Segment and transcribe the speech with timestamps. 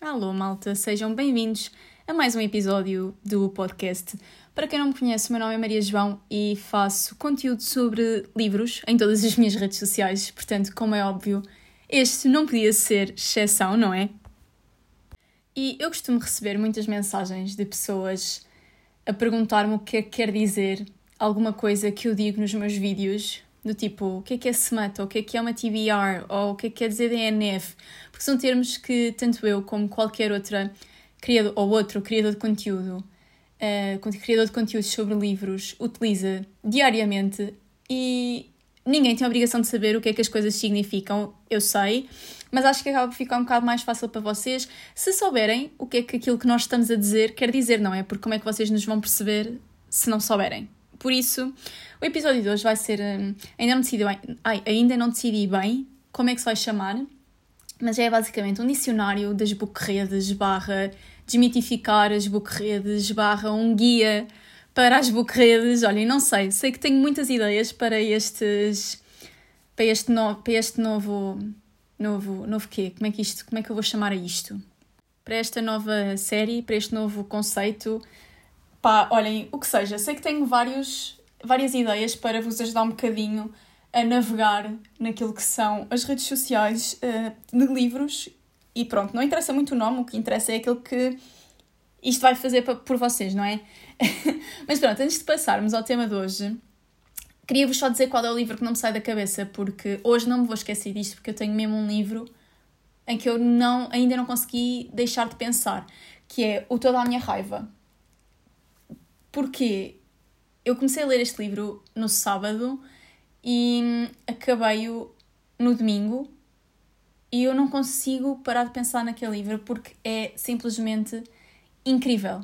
[0.00, 1.72] Alô, malta, sejam bem-vindos
[2.06, 4.16] a mais um episódio do podcast.
[4.54, 8.80] Para quem não me conhece, meu nome é Maria João e faço conteúdo sobre livros
[8.86, 11.42] em todas as minhas redes sociais, portanto, como é óbvio,
[11.88, 14.08] este não podia ser exceção, não é?
[15.54, 18.46] E eu costumo receber muitas mensagens de pessoas
[19.04, 20.86] a perguntar-me o que é que quer dizer
[21.18, 24.52] alguma coisa que eu digo nos meus vídeos, do tipo o que é que é
[24.52, 26.88] SMAT, ou o que é que é uma TBR, ou o que é que quer
[26.88, 27.74] dizer DNF,
[28.10, 30.72] porque são termos que tanto eu como qualquer outra
[31.20, 33.04] criador, ou outro criador de conteúdo,
[33.60, 37.54] uh, criador de conteúdo sobre livros, utiliza diariamente
[37.90, 38.50] e
[38.86, 42.08] ninguém tem a obrigação de saber o que é que as coisas significam, eu sei,
[42.50, 45.86] mas acho que acaba por ficar um bocado mais fácil para vocês se souberem o
[45.86, 48.02] que é que aquilo que nós estamos a dizer quer dizer, não é?
[48.02, 50.70] Porque como é que vocês nos vão perceber se não souberem?
[50.98, 51.52] Por isso,
[52.00, 53.00] o episódio de hoje vai ser.
[53.00, 56.56] Hum, ainda não decidi bem, ai, ainda não decidi bem como é que se vai
[56.56, 57.00] chamar,
[57.80, 60.90] mas é basicamente um dicionário das bookredes barra
[61.26, 64.26] desmitificar as bookredes barra um guia
[64.74, 65.82] para as bookredes.
[65.82, 69.02] Olhem, não sei, sei que tenho muitas ideias para estes.
[69.76, 71.38] para este, no, para este novo.
[71.98, 72.46] novo.
[72.46, 72.92] novo quê?
[72.96, 74.60] Como é, que isto, como é que eu vou chamar a isto?
[75.24, 78.00] Para esta nova série, para este novo conceito
[78.88, 82.88] Pá, olhem, o que seja, sei que tenho vários, várias ideias para vos ajudar um
[82.88, 83.52] bocadinho
[83.92, 88.30] a navegar naquilo que são as redes sociais uh, de livros
[88.74, 91.18] e pronto, não interessa muito o nome, o que interessa é aquilo que
[92.02, 93.60] isto vai fazer por vocês, não é?
[94.66, 96.56] Mas pronto, antes de passarmos ao tema de hoje,
[97.46, 100.26] queria-vos só dizer qual é o livro que não me sai da cabeça, porque hoje
[100.26, 102.24] não me vou esquecer disto, porque eu tenho mesmo um livro
[103.06, 105.86] em que eu não, ainda não consegui deixar de pensar,
[106.26, 107.68] que é O Toda a Minha Raiva
[109.30, 109.96] porque
[110.64, 112.80] eu comecei a ler este livro no sábado
[113.42, 115.10] e acabei-o
[115.58, 116.30] no domingo
[117.30, 121.22] e eu não consigo parar de pensar naquele livro porque é simplesmente
[121.84, 122.40] incrível.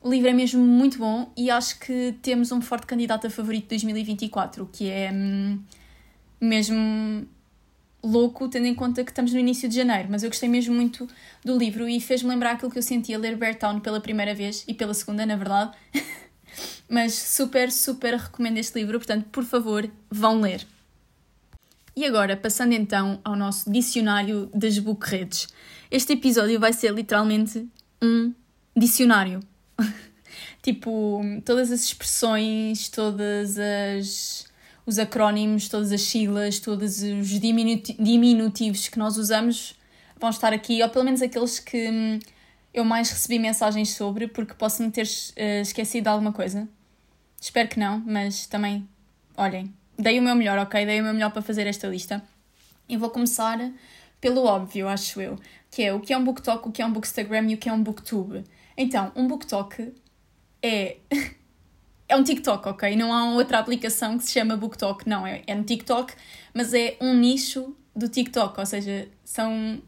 [0.00, 3.64] O livro é mesmo muito bom e acho que temos um forte candidato a favorito
[3.64, 5.62] de 2024, que é hum,
[6.40, 7.26] mesmo
[8.02, 10.08] louco, tendo em conta que estamos no início de janeiro.
[10.10, 11.08] Mas eu gostei mesmo muito
[11.44, 14.64] do livro e fez-me lembrar aquilo que eu sentia ler Bear Town pela primeira vez
[14.66, 15.72] e pela segunda, na verdade.
[16.88, 20.66] Mas super, super recomendo este livro, portanto, por favor, vão ler.
[21.94, 25.48] E agora, passando então ao nosso dicionário das bookredes.
[25.90, 27.68] Este episódio vai ser literalmente
[28.02, 28.32] um
[28.76, 29.40] dicionário.
[30.62, 34.49] tipo, todas as expressões, todas as
[34.90, 39.78] os acrónimos, todas as siglas, todos os diminutivos que nós usamos
[40.18, 42.18] vão estar aqui, ou pelo menos aqueles que hum,
[42.74, 46.68] eu mais recebi mensagens sobre, porque posso-me ter uh, esquecido de alguma coisa.
[47.40, 48.86] Espero que não, mas também,
[49.36, 50.84] olhem, dei o meu melhor, ok?
[50.84, 52.22] Dei o meu melhor para fazer esta lista.
[52.88, 53.58] E vou começar
[54.20, 55.38] pelo óbvio, acho eu,
[55.70, 57.68] que é o que é um BookTok, o que é um Bookstagram e o que
[57.68, 58.44] é um BookTube.
[58.76, 59.94] Então, um BookTok
[60.62, 60.96] é.
[62.10, 62.96] é um TikTok, ok?
[62.96, 65.26] Não há outra aplicação que se chama BookTok, não.
[65.26, 66.12] É, é um TikTok,
[66.52, 69.80] mas é um nicho do TikTok, ou seja, são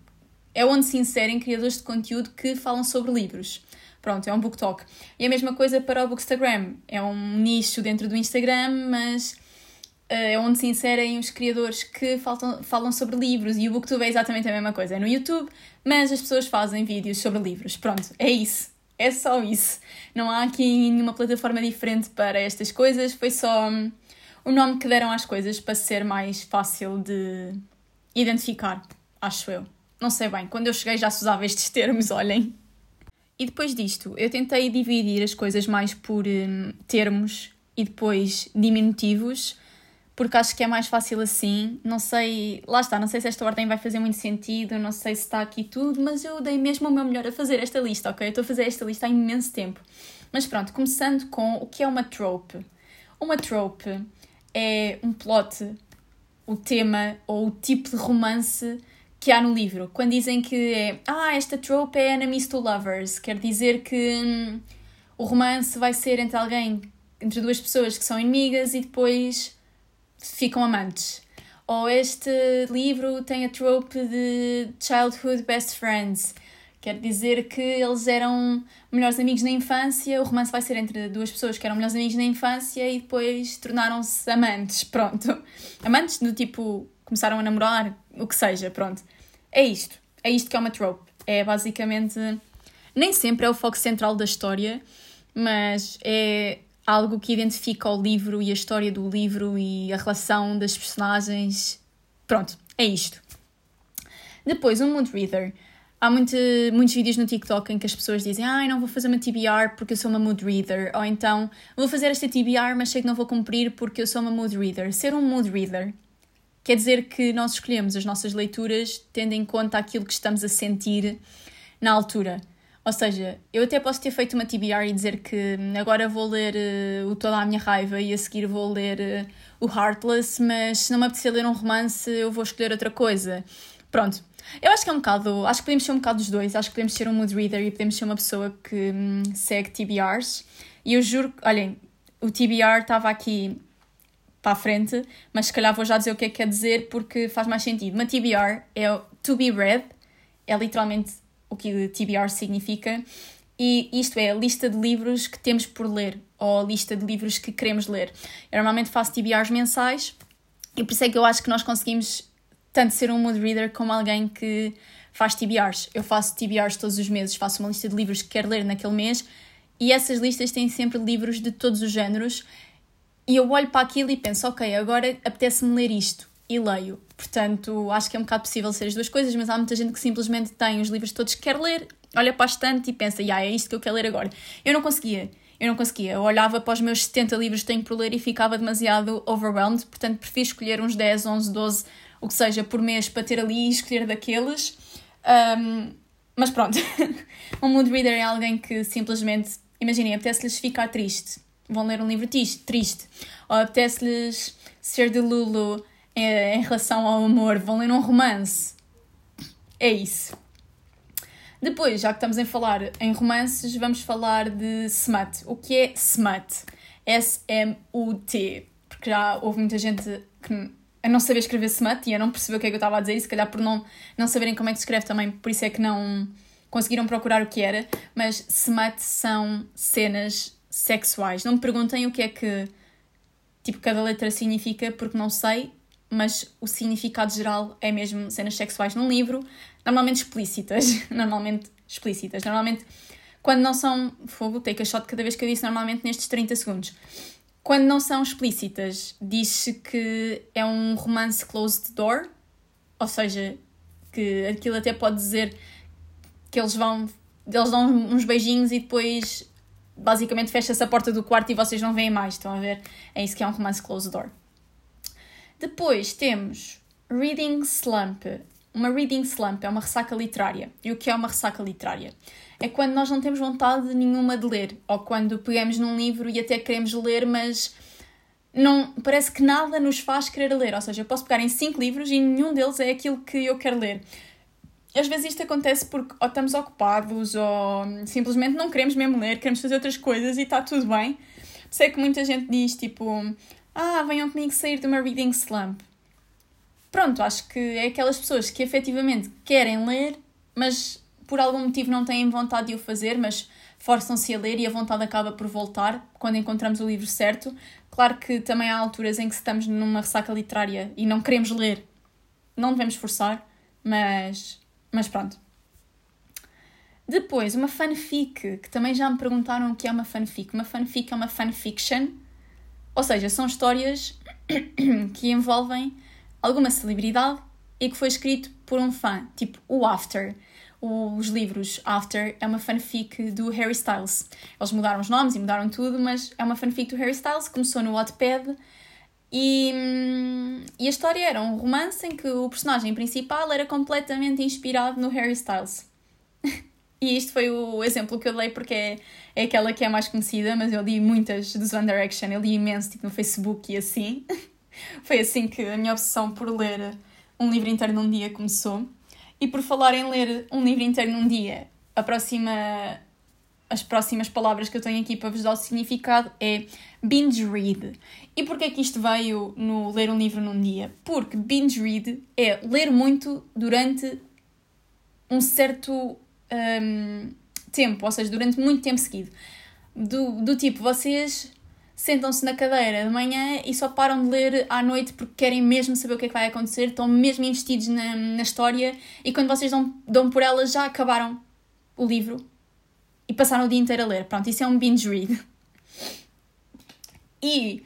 [0.54, 3.64] é onde se inserem criadores de conteúdo que falam sobre livros.
[4.00, 4.84] Pronto, é um BookTok.
[5.18, 6.74] E a mesma coisa para o Bookstagram.
[6.88, 12.18] É um nicho dentro do Instagram, mas uh, é onde se inserem os criadores que
[12.18, 13.56] faltam, falam sobre livros.
[13.56, 14.96] E o Booktube é exatamente a mesma coisa.
[14.96, 15.48] É no YouTube,
[15.84, 17.76] mas as pessoas fazem vídeos sobre livros.
[17.76, 18.71] Pronto, é isso.
[18.98, 19.80] É só isso.
[20.14, 23.14] Não há aqui nenhuma plataforma diferente para estas coisas.
[23.14, 23.90] Foi só um,
[24.44, 27.52] o nome que deram às coisas para ser mais fácil de
[28.14, 28.82] identificar,
[29.20, 29.66] acho eu.
[30.00, 32.54] Não sei bem, quando eu cheguei já se usava estes termos, olhem.
[33.38, 39.56] E depois disto, eu tentei dividir as coisas mais por hum, termos e depois diminutivos,
[40.14, 41.80] porque acho que é mais fácil assim.
[41.82, 45.14] Não sei, lá está, não sei se esta ordem vai fazer muito sentido, não sei
[45.14, 48.10] se está aqui tudo, mas eu dei mesmo o meu melhor a fazer esta lista,
[48.10, 48.26] ok?
[48.26, 49.80] Eu estou a fazer esta lista há imenso tempo.
[50.32, 52.64] Mas pronto, começando com o que é uma trope.
[53.20, 54.00] Uma trope
[54.54, 55.74] é um plot,
[56.46, 58.80] o tema ou o tipo de romance
[59.20, 63.20] que há no livro, quando dizem que é ah, esta trope é enemies to lovers,
[63.20, 64.60] quer dizer que hum,
[65.16, 66.82] o romance vai ser entre alguém,
[67.20, 69.56] entre duas pessoas que são inimigas e depois
[70.22, 71.22] ficam amantes.
[71.66, 72.30] Ou este
[72.70, 76.34] livro tem a trope de childhood best friends,
[76.80, 81.30] quer dizer que eles eram melhores amigos na infância, o romance vai ser entre duas
[81.30, 85.42] pessoas que eram melhores amigos na infância e depois tornaram-se amantes, pronto.
[85.84, 89.02] Amantes do tipo, começaram a namorar, o que seja, pronto.
[89.50, 89.98] É isto.
[90.24, 91.10] É isto que é uma trope.
[91.26, 92.18] É basicamente.
[92.94, 94.82] Nem sempre é o foco central da história,
[95.34, 100.58] mas é algo que identifica o livro e a história do livro e a relação
[100.58, 101.80] das personagens.
[102.26, 103.22] Pronto, é isto.
[104.44, 105.54] Depois, um mood reader.
[106.00, 106.36] há muito,
[106.72, 109.18] muitos vídeos no TikTok em que as pessoas dizem ai, ah, não vou fazer uma
[109.18, 113.02] TBR porque eu sou uma mood reader, ou então vou fazer esta TBR mas sei
[113.02, 114.92] que não vou cumprir porque eu sou uma mood reader.
[114.92, 115.94] Ser um mood reader
[116.64, 120.48] quer dizer que nós escolhemos as nossas leituras tendo em conta aquilo que estamos a
[120.48, 121.18] sentir
[121.80, 122.40] na altura.
[122.84, 126.54] Ou seja, eu até posso ter feito uma TBR e dizer que agora vou ler
[127.04, 128.98] uh, o Toda a Minha Raiva e a seguir vou ler
[129.60, 132.90] uh, o Heartless, mas se não me apetecer ler um romance, eu vou escolher outra
[132.90, 133.44] coisa.
[133.90, 134.24] Pronto.
[134.60, 135.46] Eu acho que é um bocado.
[135.46, 136.56] Acho que podemos ser um bocado dos dois.
[136.56, 139.70] Acho que podemos ser um mood reader e podemos ser uma pessoa que hum, segue
[139.70, 140.44] TBRs.
[140.84, 141.78] E eu juro que, olhem,
[142.20, 143.56] o TBR estava aqui
[144.42, 146.88] para a frente, mas se calhar vou já dizer o que é que quer dizer
[146.88, 147.94] porque faz mais sentido.
[147.94, 149.84] Uma TBR é to be read,
[150.48, 151.12] é literalmente
[151.52, 153.04] o que TBR significa,
[153.58, 157.04] e isto é a lista de livros que temos por ler, ou a lista de
[157.04, 158.10] livros que queremos ler.
[158.50, 160.16] Eu normalmente faço TBRs mensais,
[160.74, 162.26] e por isso é que eu acho que nós conseguimos
[162.72, 164.72] tanto ser um mood reader como alguém que
[165.12, 165.90] faz TBRs.
[165.92, 168.94] Eu faço TBRs todos os meses, faço uma lista de livros que quero ler naquele
[168.94, 169.22] mês,
[169.78, 172.44] e essas listas têm sempre livros de todos os géneros,
[173.28, 177.00] e eu olho para aquilo e penso, ok, agora apetece-me ler isto, e leio.
[177.16, 179.92] Portanto, acho que é um bocado possível ser as duas coisas, mas há muita gente
[179.92, 183.22] que simplesmente tem os livros todos que quer ler, olha para a estante e pensa,
[183.22, 184.30] yeah, é isto que eu quero ler agora.
[184.64, 185.30] Eu não conseguia.
[185.58, 186.12] Eu não conseguia.
[186.12, 189.86] Eu olhava para os meus 70 livros que tenho por ler e ficava demasiado overwhelmed,
[189.86, 191.84] portanto prefiro escolher uns 10, 11, 12,
[192.20, 194.76] o que seja, por mês para ter ali e escolher daqueles.
[195.56, 195.92] Um,
[196.36, 196.78] mas pronto,
[197.62, 202.26] um mood reader é alguém que simplesmente, imaginem, apetece-lhes ficar triste, vão ler um livro
[202.26, 203.06] triste,
[203.48, 208.74] ou apetece-lhes ser de Lulu em relação ao amor, vão ler um romance.
[209.78, 210.36] É isso.
[211.60, 215.42] Depois, já que estamos a falar em romances, vamos falar de smut.
[215.46, 216.64] O que é smut?
[217.06, 218.66] S-M-U-T.
[218.88, 220.70] Porque já houve muita gente que
[221.02, 222.98] a não saber escrever smut e a não perceber o que é que eu estava
[222.98, 223.84] a dizer, se calhar por não,
[224.16, 226.28] não saberem como é que se escreve também, por isso é que não
[226.70, 227.86] conseguiram procurar o que era.
[228.14, 231.44] Mas smut são cenas sexuais.
[231.44, 232.68] Não me perguntem o que é que
[233.62, 235.72] tipo cada letra significa, porque não sei
[236.12, 239.42] mas o significado geral é mesmo cenas sexuais num livro,
[239.82, 240.84] normalmente explícitas.
[241.10, 242.44] normalmente explícitas.
[242.44, 242.84] Normalmente,
[243.40, 244.12] quando não são.
[244.26, 246.94] Fogo, take a shot cada vez que eu disse, normalmente nestes 30 segundos.
[247.62, 252.28] Quando não são explícitas, diz-se que é um romance closed door,
[252.98, 253.56] ou seja,
[254.12, 255.56] que aquilo até pode dizer
[256.50, 257.08] que eles vão.
[257.46, 259.50] Eles dão uns beijinhos e depois
[259.96, 262.34] basicamente fecha-se a porta do quarto e vocês não veem mais.
[262.34, 262.82] Estão a ver?
[263.14, 264.28] É isso que é um romance closed door.
[265.62, 268.24] Depois temos Reading Slump.
[268.74, 270.72] Uma reading slump é uma ressaca literária.
[270.82, 272.12] E o que é uma ressaca literária?
[272.58, 276.40] É quando nós não temos vontade nenhuma de ler, ou quando pegamos num livro e
[276.40, 277.76] até queremos ler, mas
[278.52, 280.74] não parece que nada nos faz querer ler.
[280.74, 283.56] Ou seja, eu posso pegar em cinco livros e nenhum deles é aquilo que eu
[283.56, 284.00] quero ler.
[284.96, 289.60] Às vezes isto acontece porque ou estamos ocupados ou simplesmente não queremos mesmo ler, queremos
[289.60, 291.16] fazer outras coisas e está tudo bem.
[291.70, 293.32] Sei que muita gente diz tipo,
[293.74, 295.80] ah, venham comigo sair de uma reading slump.
[296.90, 300.18] Pronto, acho que é aquelas pessoas que efetivamente querem ler,
[300.54, 303.48] mas por algum motivo não têm vontade de o fazer, mas
[303.78, 307.54] forçam-se a ler e a vontade acaba por voltar quando encontramos o livro certo.
[307.90, 311.86] Claro que também há alturas em que estamos numa ressaca literária e não queremos ler.
[312.54, 313.46] Não devemos forçar,
[313.82, 314.60] mas,
[314.92, 315.38] mas pronto.
[317.08, 320.54] Depois, uma fanfic, que também já me perguntaram o que é uma fanfic.
[320.54, 322.08] Uma fanfic é uma fanfiction
[322.94, 324.18] ou seja, são histórias
[325.14, 325.96] que envolvem
[326.40, 327.40] alguma celebridade
[327.80, 330.34] e que foi escrito por um fã, tipo o After.
[330.80, 334.28] Os livros After é uma fanfic do Harry Styles.
[334.58, 337.82] Eles mudaram os nomes e mudaram tudo, mas é uma fanfic do Harry Styles, começou
[337.82, 338.56] no Wattpad
[339.32, 339.72] e,
[340.78, 345.08] e a história era um romance em que o personagem principal era completamente inspirado no
[345.08, 345.90] Harry Styles.
[347.02, 348.98] E isto foi o exemplo que eu dei porque é,
[349.34, 352.54] é aquela que é mais conhecida, mas eu li muitas dos One Direction, eu li
[352.54, 354.24] imenso tipo, no Facebook e assim.
[355.02, 356.96] foi assim que a minha obsessão por ler
[357.40, 358.88] um livro inteiro num dia começou.
[359.40, 361.66] E por falar em ler um livro inteiro num dia,
[361.96, 363.00] a próxima,
[363.68, 366.66] as próximas palavras que eu tenho aqui para vos dar o significado é
[367.02, 367.98] binge read.
[368.36, 370.94] E porquê é que isto veio no ler um livro num dia?
[371.02, 374.20] Porque binge read é ler muito durante
[375.28, 376.16] um certo
[376.52, 377.30] um,
[377.70, 379.30] tempo, ou seja, durante muito tempo seguido.
[379.94, 381.52] Do, do tipo, vocês
[381.94, 385.94] sentam-se na cadeira de manhã e só param de ler à noite porque querem mesmo
[385.94, 389.48] saber o que é que vai acontecer, estão mesmo investidos na, na história e quando
[389.48, 391.40] vocês dão, dão por ela já acabaram
[391.96, 392.44] o livro
[393.28, 394.24] e passaram o dia inteiro a ler.
[394.24, 395.38] Pronto, isso é um binge read.
[397.42, 397.82] E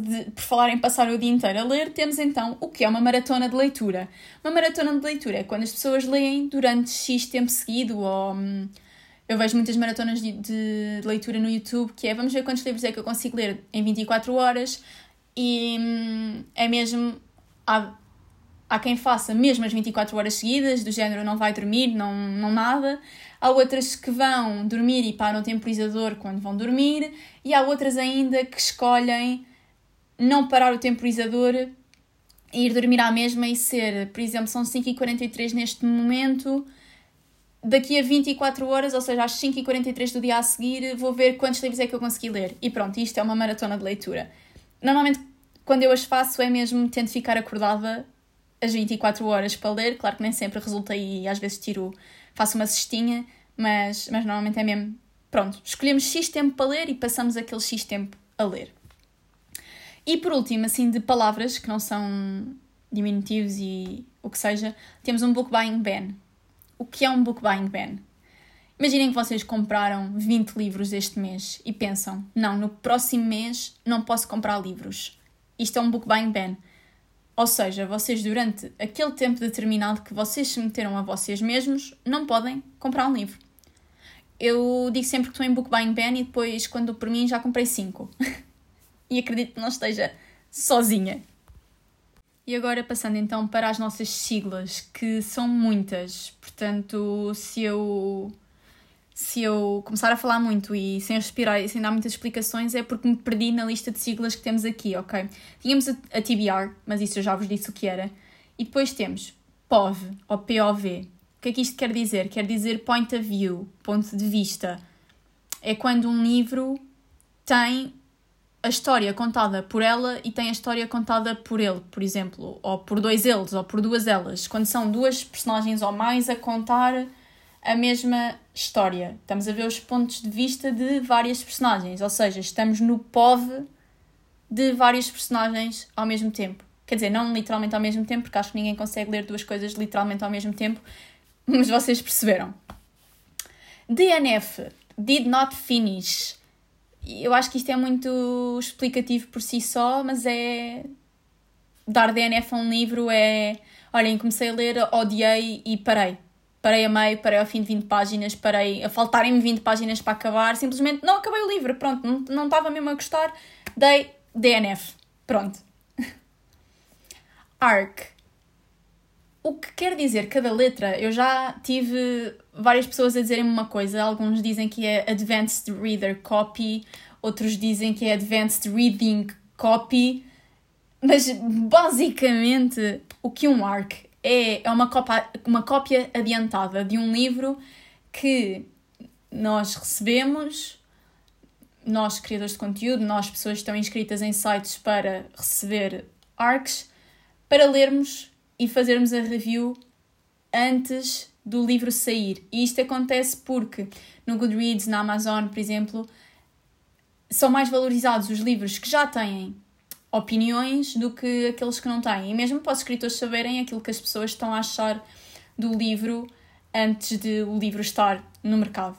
[0.00, 2.88] de, por falar em passar o dia inteiro a ler, temos então o que é
[2.88, 4.08] uma maratona de leitura.
[4.44, 8.68] Uma maratona de leitura é quando as pessoas leem durante X tempo seguido, ou hum,
[9.28, 12.84] eu vejo muitas maratonas de, de, leitura no YouTube, que é vamos ver quantos livros
[12.84, 14.82] é que eu consigo ler em 24 horas,
[15.36, 17.20] e hum, é mesmo.
[17.66, 17.94] Há,
[18.68, 22.52] há quem faça mesmo as 24 horas seguidas, do género não vai dormir, não, não
[22.52, 23.00] nada.
[23.40, 27.12] Há outras que vão dormir e param o temporizador quando vão dormir,
[27.44, 29.46] e há outras ainda que escolhem
[30.20, 31.54] não parar o temporizador
[32.52, 36.66] e ir dormir à mesma e ser, por exemplo, são 5h43 neste momento,
[37.64, 41.62] daqui a 24 horas, ou seja, às 5h43 do dia a seguir, vou ver quantos
[41.62, 42.54] livros é que eu consegui ler.
[42.60, 44.30] E pronto, isto é uma maratona de leitura.
[44.82, 45.20] Normalmente,
[45.64, 48.06] quando eu as faço, é mesmo tento ficar acordada
[48.60, 49.96] as 24 horas para ler.
[49.96, 51.94] Claro que nem sempre resulta e às vezes tiro,
[52.34, 53.24] faço uma cestinha,
[53.56, 54.94] mas, mas normalmente é mesmo.
[55.30, 58.79] Pronto, escolhemos X tempo para ler e passamos aquele X tempo a ler.
[60.06, 62.54] E por último, assim, de palavras que não são
[62.90, 66.14] diminutivos e o que seja, temos um book buying ban.
[66.78, 67.98] O que é um book buying ban?
[68.78, 74.02] Imaginem que vocês compraram 20 livros este mês e pensam: não, no próximo mês não
[74.02, 75.20] posso comprar livros.
[75.58, 76.56] Isto é um book buying ban.
[77.36, 82.26] Ou seja, vocês, durante aquele tempo determinado que vocês se meteram a vocês mesmos, não
[82.26, 83.38] podem comprar um livro.
[84.38, 87.38] Eu digo sempre que estou em book buying ban e depois, quando por mim, já
[87.38, 88.10] comprei 5.
[89.10, 90.12] e acredito que não esteja
[90.50, 91.22] sozinha.
[92.46, 96.30] E agora passando então para as nossas siglas, que são muitas.
[96.40, 98.32] Portanto, se eu
[99.14, 102.82] se eu começar a falar muito e sem respirar e sem dar muitas explicações é
[102.82, 105.28] porque me perdi na lista de siglas que temos aqui, ok?
[105.60, 108.10] Tínhamos a, a TBR, mas isso eu já vos disse o que era.
[108.58, 109.34] E depois temos
[109.68, 111.02] POV ou POV.
[111.38, 112.28] O que é que isto quer dizer?
[112.30, 114.80] Quer dizer point of view, ponto de vista.
[115.60, 116.80] É quando um livro
[117.44, 117.92] tem
[118.62, 122.78] a história contada por ela e tem a história contada por ele, por exemplo, ou
[122.78, 124.46] por dois eles, ou por duas elas.
[124.46, 127.06] Quando são duas personagens ou mais a contar
[127.62, 129.16] a mesma história.
[129.20, 133.66] Estamos a ver os pontos de vista de várias personagens, ou seja, estamos no POV
[134.50, 136.64] de várias personagens ao mesmo tempo.
[136.86, 139.74] Quer dizer, não literalmente ao mesmo tempo, porque acho que ninguém consegue ler duas coisas
[139.74, 140.80] literalmente ao mesmo tempo,
[141.46, 142.52] mas vocês perceberam.
[143.88, 146.39] DNF, did not finish
[147.06, 150.84] eu acho que isto é muito explicativo por si só, mas é.
[151.86, 153.58] Dar DNF a um livro é.
[153.92, 156.16] Olhem, comecei a ler, odiei e parei.
[156.62, 160.12] Parei a meio, parei ao fim de 20 páginas, parei a faltarem-me 20 páginas para
[160.12, 163.32] acabar, simplesmente não acabei o livro, pronto, não, não estava mesmo a gostar,
[163.74, 164.92] dei DNF.
[165.26, 165.58] Pronto.
[167.58, 168.02] Arc.
[169.42, 170.98] O que quer dizer cada letra?
[170.98, 174.02] Eu já tive várias pessoas a dizerem uma coisa.
[174.02, 176.84] Alguns dizem que é Advanced Reader Copy,
[177.22, 179.26] outros dizem que é Advanced Reading
[179.56, 180.24] Copy.
[181.02, 187.10] Mas basicamente o que um ARC é, é uma, cópia, uma cópia adiantada de um
[187.10, 187.58] livro
[188.12, 188.66] que
[189.30, 190.78] nós recebemos,
[191.86, 196.04] nós criadores de conteúdo, nós pessoas que estão inscritas em sites para receber
[196.36, 196.90] ARCs,
[197.48, 199.76] para lermos e fazermos a review
[200.52, 202.46] antes do livro sair.
[202.52, 203.88] E isto acontece porque
[204.26, 206.08] no Goodreads, na Amazon, por exemplo,
[207.28, 209.56] são mais valorizados os livros que já têm
[210.12, 212.30] opiniões do que aqueles que não têm.
[212.30, 215.04] E mesmo para os escritores saberem aquilo que as pessoas estão a achar
[215.56, 216.26] do livro
[216.74, 218.96] antes de o livro estar no mercado.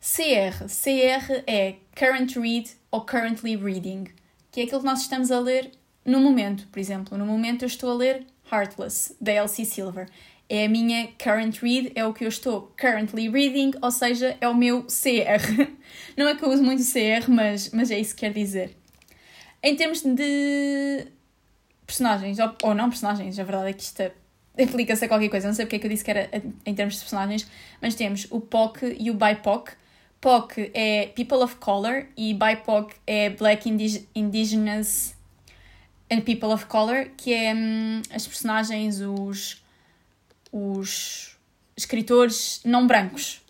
[0.00, 0.66] CR.
[0.66, 4.04] CR é Current Read ou Currently Reading,
[4.50, 5.70] que é aquilo que nós estamos a ler
[6.04, 6.66] no momento.
[6.68, 10.08] Por exemplo, no momento eu estou a ler Heartless, da Elsie Silver
[10.48, 14.48] é a minha current read, é o que eu estou currently reading, ou seja, é
[14.48, 15.72] o meu CR.
[16.16, 18.76] Não é que eu uso muito CR, mas, mas é isso que quer dizer.
[19.62, 21.06] Em termos de
[21.86, 24.02] personagens, ou, ou não personagens, a verdade é que isto
[24.62, 26.30] aplica-se a qualquer coisa, não sei porque é que eu disse que era
[26.64, 27.46] em termos de personagens,
[27.80, 29.72] mas temos o POC e o BIPOC.
[30.20, 35.14] POC é People of Color e BIPOC é Black Indig Indigenous
[36.10, 39.63] and People of Color, que é hum, as personagens, os
[40.56, 41.36] os
[41.76, 43.42] escritores não brancos.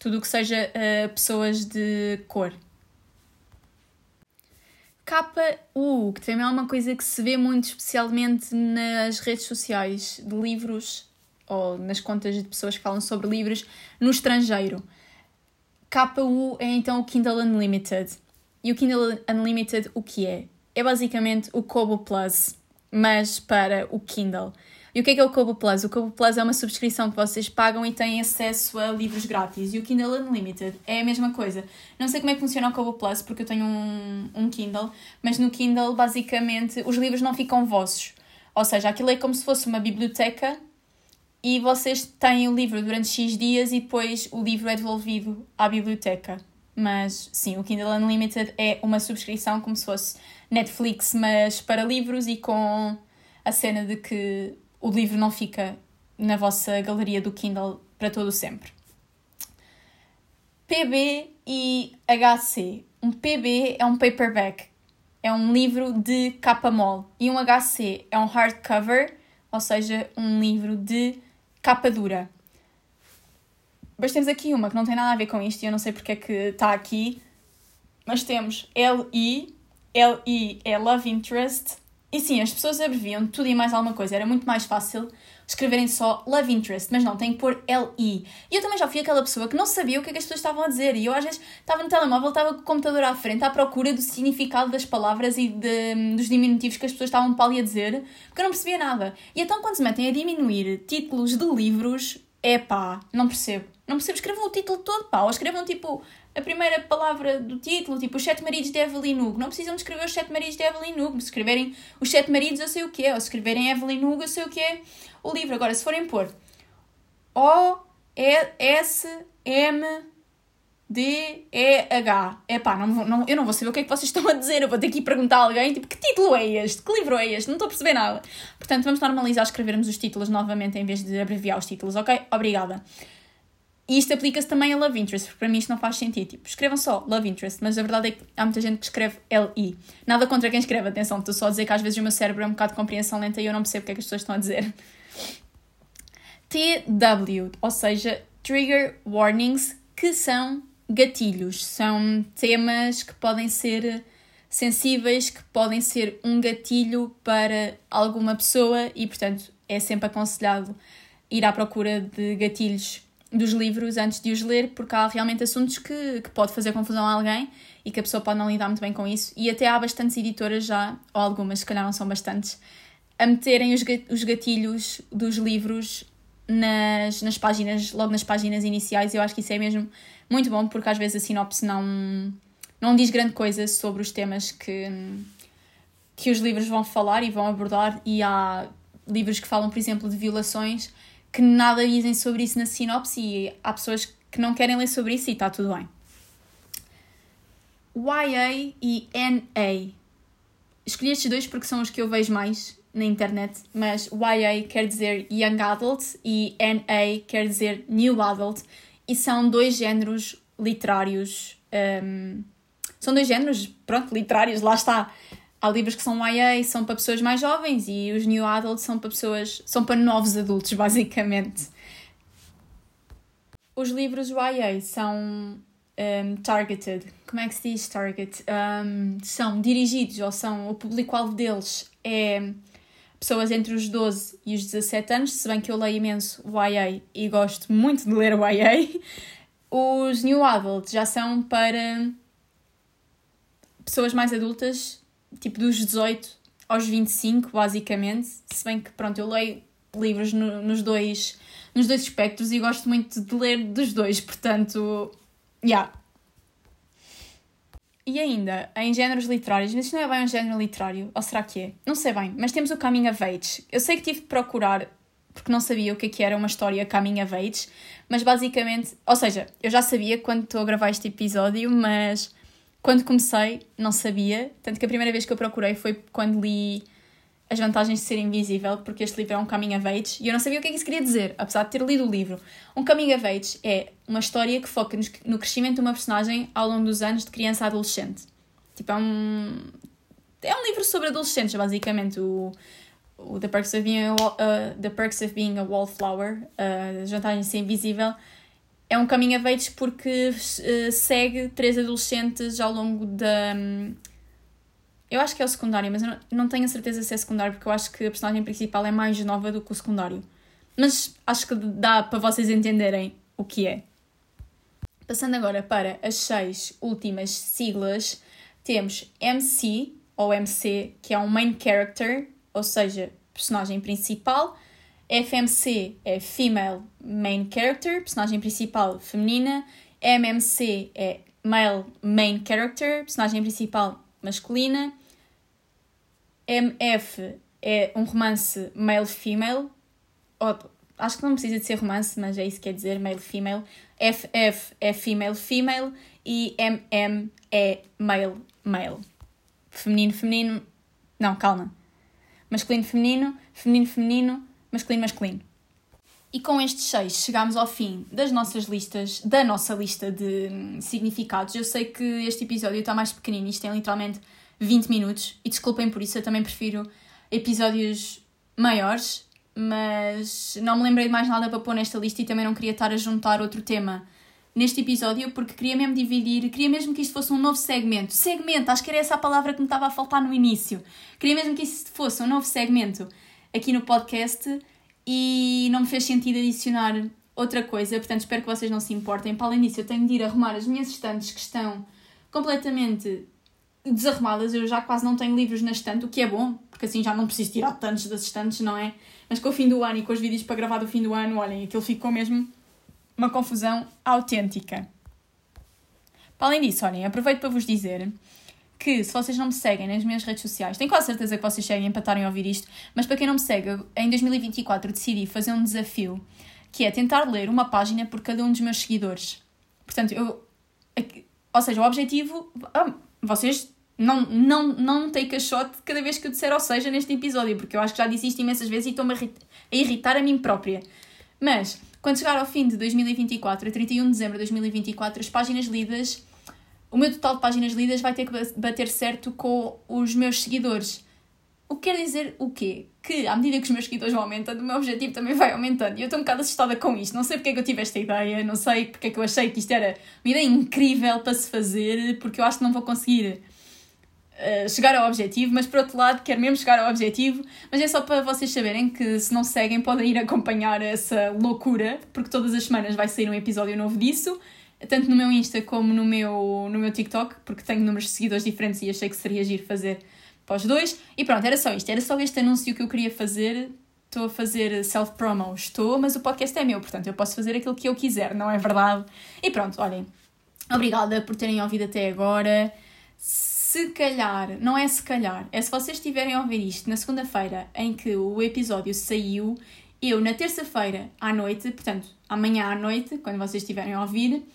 [0.00, 2.52] Tudo o que seja uh, pessoas de cor.
[5.04, 10.34] KU, que também é uma coisa que se vê muito especialmente nas redes sociais de
[10.34, 11.08] livros
[11.46, 13.64] ou nas contas de pessoas que falam sobre livros
[14.00, 14.82] no estrangeiro.
[15.88, 18.10] KU é então o Kindle Unlimited.
[18.64, 20.46] E o Kindle Unlimited o que é?
[20.74, 22.56] É basicamente o Kobo Plus,
[22.90, 24.52] mas para o Kindle.
[24.96, 25.84] E o que é que é o Kobo Plus?
[25.84, 29.74] O Kobo Plus é uma subscrição que vocês pagam e têm acesso a livros grátis.
[29.74, 31.62] E o Kindle Unlimited é a mesma coisa.
[31.98, 34.90] Não sei como é que funciona o Kobo Plus, porque eu tenho um, um Kindle,
[35.22, 38.14] mas no Kindle, basicamente, os livros não ficam vossos.
[38.54, 40.56] Ou seja, aquilo é como se fosse uma biblioteca
[41.42, 45.68] e vocês têm o livro durante X dias e depois o livro é devolvido à
[45.68, 46.38] biblioteca.
[46.74, 50.16] Mas sim, o Kindle Unlimited é uma subscrição como se fosse
[50.50, 52.96] Netflix, mas para livros e com
[53.44, 55.76] a cena de que o livro não fica
[56.18, 58.72] na vossa galeria do Kindle para todo sempre.
[60.66, 62.84] PB e HC.
[63.02, 64.64] Um PB é um paperback,
[65.22, 69.16] é um livro de capa mole, e um HC é um hardcover,
[69.52, 71.18] ou seja, um livro de
[71.62, 72.28] capa dura.
[73.96, 75.78] Mas temos aqui uma que não tem nada a ver com isto e eu não
[75.78, 77.22] sei porque é que está aqui,
[78.04, 79.54] mas temos LI,
[79.94, 81.76] LI é Love Interest,
[82.12, 84.14] e sim, as pessoas abreviam tudo e mais alguma coisa.
[84.14, 85.08] Era muito mais fácil
[85.46, 88.26] escreverem só love interest, mas não, tem que pôr LI.
[88.50, 90.24] E eu também já fui aquela pessoa que não sabia o que, é que as
[90.24, 90.96] pessoas estavam a dizer.
[90.96, 93.92] E eu às vezes estava no telemóvel, estava com o computador à frente à procura
[93.92, 97.62] do significado das palavras e de, dos diminutivos que as pessoas estavam para ali a
[97.62, 99.14] dizer, porque eu não percebia nada.
[99.34, 103.66] E então quando se metem a diminuir títulos de livros, é pá, não percebo.
[103.86, 106.02] Não percebo, escrevam o título todo, pá, ou escrevam tipo
[106.36, 109.38] a primeira palavra do título, tipo os sete maridos de Evelyn Hugo.
[109.38, 111.20] Não precisam de escrever os sete maridos de Evelyn Hugo.
[111.20, 113.14] Se escreverem os sete maridos, eu sei o que é.
[113.14, 114.82] Ou se escreverem Evelyn Hugo, eu sei o que é
[115.22, 115.54] o livro.
[115.54, 116.28] Agora, se forem pôr
[117.34, 117.78] O,
[118.14, 119.08] S,
[119.44, 119.84] M,
[120.88, 122.42] D, E, H.
[122.46, 124.34] É pá, não, não, eu não vou saber o que é que vocês estão a
[124.34, 124.62] dizer.
[124.62, 126.82] Eu vou ter que ir perguntar a alguém, tipo, que título é este?
[126.82, 127.48] Que livro é este?
[127.48, 128.20] Não estou a perceber nada.
[128.58, 132.26] Portanto, vamos normalizar escrevermos os títulos novamente em vez de abreviar os títulos, ok?
[132.30, 132.84] Obrigada.
[133.88, 136.30] E isto aplica-se também a love interest, porque para mim isto não faz sentido.
[136.30, 139.18] Tipo, escrevam só love interest, mas a verdade é que há muita gente que escreve
[139.30, 139.78] LI.
[140.04, 142.42] Nada contra quem escreve, atenção, estou só a dizer que às vezes o meu cérebro
[142.42, 144.06] é um bocado de compreensão lenta e eu não percebo o que é que as
[144.06, 144.74] pessoas estão a dizer.
[146.50, 151.64] TW, ou seja, Trigger Warnings, que são gatilhos.
[151.64, 154.04] São temas que podem ser
[154.48, 160.74] sensíveis, que podem ser um gatilho para alguma pessoa e, portanto, é sempre aconselhado
[161.30, 163.05] ir à procura de gatilhos
[163.36, 167.04] dos livros antes de os ler, porque há realmente assuntos que, que pode fazer confusão
[167.04, 167.48] a alguém
[167.84, 169.32] e que a pessoa pode não lidar muito bem com isso.
[169.36, 172.60] E até há bastantes editoras já, ou algumas, se calhar não são bastantes,
[173.18, 176.04] a meterem os gatilhos dos livros
[176.48, 179.14] nas, nas páginas, logo nas páginas iniciais.
[179.14, 179.88] Eu acho que isso é mesmo
[180.28, 182.32] muito bom, porque às vezes a sinopse não,
[182.80, 184.90] não diz grande coisa sobre os temas que,
[186.14, 188.00] que os livros vão falar e vão abordar.
[188.04, 188.66] E há
[189.08, 190.92] livros que falam, por exemplo, de violações
[191.36, 195.12] que nada dizem sobre isso na sinopse e há pessoas que não querem ler sobre
[195.16, 195.86] isso e está tudo bem.
[197.94, 199.92] YA e NA.
[200.86, 204.86] Escolhi estes dois porque são os que eu vejo mais na internet, mas YA quer
[204.86, 208.62] dizer Young Adult e NA quer dizer New Adult
[209.06, 211.58] e são dois géneros literários.
[212.02, 212.42] Um,
[212.98, 215.12] são dois géneros, pronto, literários, lá está.
[215.60, 218.98] Há livros que são YA, são para pessoas mais jovens e os New Adult são
[218.98, 221.68] para pessoas, são para novos adultos, basicamente.
[223.74, 225.58] Os livros YA são
[225.98, 227.06] um, targeted.
[227.26, 228.44] Como é que se diz target?
[228.48, 232.52] Um, são dirigidos ou são o público-alvo deles é
[233.18, 237.00] pessoas entre os 12 e os 17 anos, se bem que eu leio imenso YA
[237.14, 238.88] e gosto muito de ler YA.
[239.68, 242.08] Os New Adult já são para
[243.84, 245.02] pessoas mais adultas,
[245.40, 246.28] tipo dos 18
[246.68, 248.28] aos 25, basicamente.
[248.52, 249.62] Se bem que, pronto, eu leio
[249.94, 251.38] livros no, nos, dois,
[251.74, 255.10] nos dois espectros e gosto muito de ler dos dois, portanto,
[255.62, 255.68] já.
[255.68, 255.92] Yeah.
[258.08, 261.42] E ainda, em géneros literários, mas isto não é bem um género literário, ou será
[261.42, 261.72] que é?
[261.84, 263.64] Não sei bem, mas temos o Coming of Age.
[263.70, 264.86] Eu sei que tive de procurar,
[265.34, 267.66] porque não sabia o que, é que era uma história Coming of Age,
[268.08, 272.32] mas basicamente, ou seja, eu já sabia quando estou a gravar este episódio, mas
[272.86, 274.52] quando comecei, não sabia.
[274.62, 276.84] Tanto que a primeira vez que eu procurei foi quando li
[277.50, 280.32] As Vantagens de Ser Invisível, porque este livro é um coming of age e eu
[280.32, 282.38] não sabia o que é que isso queria dizer, apesar de ter lido o livro.
[282.76, 286.68] Um coming of age é uma história que foca no crescimento de uma personagem ao
[286.68, 288.22] longo dos anos de criança a adolescente.
[288.76, 289.58] Tipo, é um.
[290.42, 292.20] É um livro sobre adolescentes, basicamente.
[292.20, 292.52] O,
[293.18, 297.10] o The, Perks of Being a, uh, The Perks of Being a Wallflower, uh, As
[297.10, 298.14] Vantagens de Ser Invisível
[298.88, 303.54] é um caminho a age porque uh, segue três adolescentes ao longo da.
[303.56, 303.94] Um,
[305.10, 307.16] eu acho que é o secundário, mas eu não, não tenho a certeza se é
[307.16, 310.22] secundário, porque eu acho que a personagem principal é mais nova do que o secundário.
[310.76, 313.82] Mas acho que dá para vocês entenderem o que é.
[315.06, 318.20] Passando agora para as seis últimas siglas,
[318.64, 324.58] temos MC, ou MC, que é um main character, ou seja, personagem principal.
[325.08, 329.64] FMC é Female Main Character, personagem principal feminina.
[330.00, 334.92] MMC é Male Main Character, personagem principal masculina.
[336.46, 339.68] MF é um romance male-female.
[340.98, 343.62] Acho que não precisa de ser romance, mas é isso que quer dizer, male-female.
[343.98, 345.92] FF é female-female
[346.24, 348.98] e MM é male-male.
[349.70, 350.62] Feminino-feminino.
[351.18, 351.72] Não, calma.
[352.50, 355.40] Masculino-feminino, feminino-feminino, masculino-masculino.
[356.32, 360.80] E com estes seis chegámos ao fim das nossas listas, da nossa lista de hum,
[360.80, 361.54] significados.
[361.54, 364.20] Eu sei que este episódio está mais pequenino, isto tem literalmente
[364.58, 366.88] 20 minutos, e desculpem por isso, eu também prefiro
[367.30, 368.22] episódios
[368.56, 369.24] maiores,
[369.54, 372.72] mas não me lembrei de mais nada para pôr nesta lista e também não queria
[372.72, 374.06] estar a juntar outro tema
[374.54, 378.12] neste episódio porque queria mesmo dividir, queria mesmo que isto fosse um novo segmento.
[378.14, 380.82] Segmento, acho que era essa a palavra que me estava a faltar no início.
[381.18, 383.06] Queria mesmo que isto fosse um novo segmento
[383.54, 384.58] aqui no podcast
[385.06, 389.34] e não me fez sentido adicionar outra coisa, portanto espero que vocês não se importem.
[389.34, 391.86] Para além disso, eu tenho de ir arrumar as minhas estantes que estão
[392.30, 393.26] completamente
[393.84, 397.02] desarrumadas, eu já quase não tenho livros na estante, o que é bom, porque assim
[397.02, 398.94] já não preciso tirar tantos das estantes, não é?
[399.28, 401.14] Mas com o fim do ano e com os vídeos para gravar do fim do
[401.14, 402.48] ano, olhem, aquilo ficou mesmo
[403.16, 404.88] uma confusão autêntica.
[406.36, 408.10] Para além disso, olhem, aproveito para vos dizer
[408.78, 411.64] que se vocês não me seguem nas minhas redes sociais, tenho quase certeza que vocês
[411.64, 415.26] seguem para estarem a ouvir isto, mas para quem não me segue, em 2024 decidi
[415.26, 416.24] fazer um desafio
[416.70, 419.42] que é tentar ler uma página por cada um dos meus seguidores.
[419.86, 420.44] Portanto, eu.
[421.54, 422.52] Ou seja, o objetivo.
[422.74, 426.90] Ah, vocês não, não, não take a shot cada vez que eu disser ou seja
[426.90, 429.18] neste episódio, porque eu acho que já disse isto imensas vezes e estou-me a
[429.74, 430.82] irritar a mim própria.
[431.40, 435.64] Mas, quando chegar ao fim de 2024, a 31 de dezembro de 2024, as páginas
[435.66, 436.25] lidas,
[436.90, 441.04] o meu total de páginas lidas vai ter que bater certo com os meus seguidores.
[441.68, 442.86] O que quer dizer o quê?
[443.02, 445.98] Que à medida que os meus seguidores vão aumentando, o meu objetivo também vai aumentando.
[445.98, 447.14] E eu estou um bocado assustada com isto.
[447.14, 449.22] Não sei porque é que eu tive esta ideia, não sei porque é que eu
[449.22, 452.72] achei que isto era uma ideia incrível para se fazer, porque eu acho que não
[452.72, 453.42] vou conseguir
[454.36, 457.88] uh, chegar ao objetivo, mas por outro lado quero mesmo chegar ao objetivo, mas é
[457.88, 462.54] só para vocês saberem que se não seguem podem ir acompanhar essa loucura, porque todas
[462.54, 464.38] as semanas vai sair um episódio novo disso,
[464.88, 468.44] tanto no meu Insta como no meu, no meu TikTok, porque tenho números de seguidores
[468.44, 470.00] diferentes e achei que seria agir fazer
[470.44, 470.98] para os dois.
[471.16, 473.70] E pronto, era só isto, era só este anúncio que eu queria fazer.
[474.06, 477.74] Estou a fazer self-promo, estou, mas o podcast é meu, portanto eu posso fazer aquilo
[477.74, 479.04] que eu quiser, não é verdade?
[479.42, 480.06] E pronto, olhem,
[480.72, 482.72] obrigada por terem ouvido até agora
[483.76, 487.66] se calhar, não é se calhar, é se vocês estiverem a ouvir isto na segunda-feira
[487.74, 489.54] em que o episódio saiu,
[490.00, 494.46] eu na terça-feira à noite, portanto, amanhã à noite, quando vocês estiverem a ouvir,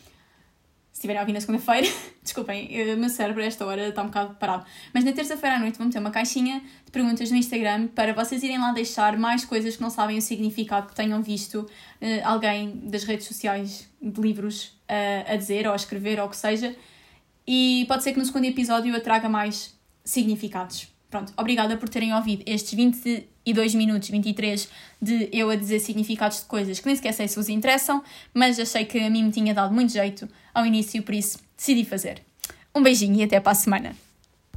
[1.02, 1.88] estiverem a ouvir na segunda-feira,
[2.22, 5.60] desculpem, o meu cérebro a esta hora está um bocado parado, mas na terça-feira à
[5.60, 9.44] noite vamos ter uma caixinha de perguntas no Instagram para vocês irem lá deixar mais
[9.44, 11.68] coisas que não sabem o significado que tenham visto uh,
[12.24, 16.38] alguém das redes sociais de livros uh, a dizer ou a escrever ou o que
[16.38, 16.76] seja
[17.48, 20.88] e pode ser que no segundo episódio eu traga mais significados.
[21.10, 22.74] Pronto, obrigada por terem ouvido estes
[23.46, 24.70] 22 minutos, 23,
[25.02, 28.60] de eu a dizer significados de coisas que nem sequer sei se vos interessam, mas
[28.60, 32.22] achei que a mim me tinha dado muito jeito ao início, por isso decidi fazer.
[32.74, 33.96] Um beijinho e até para a semana.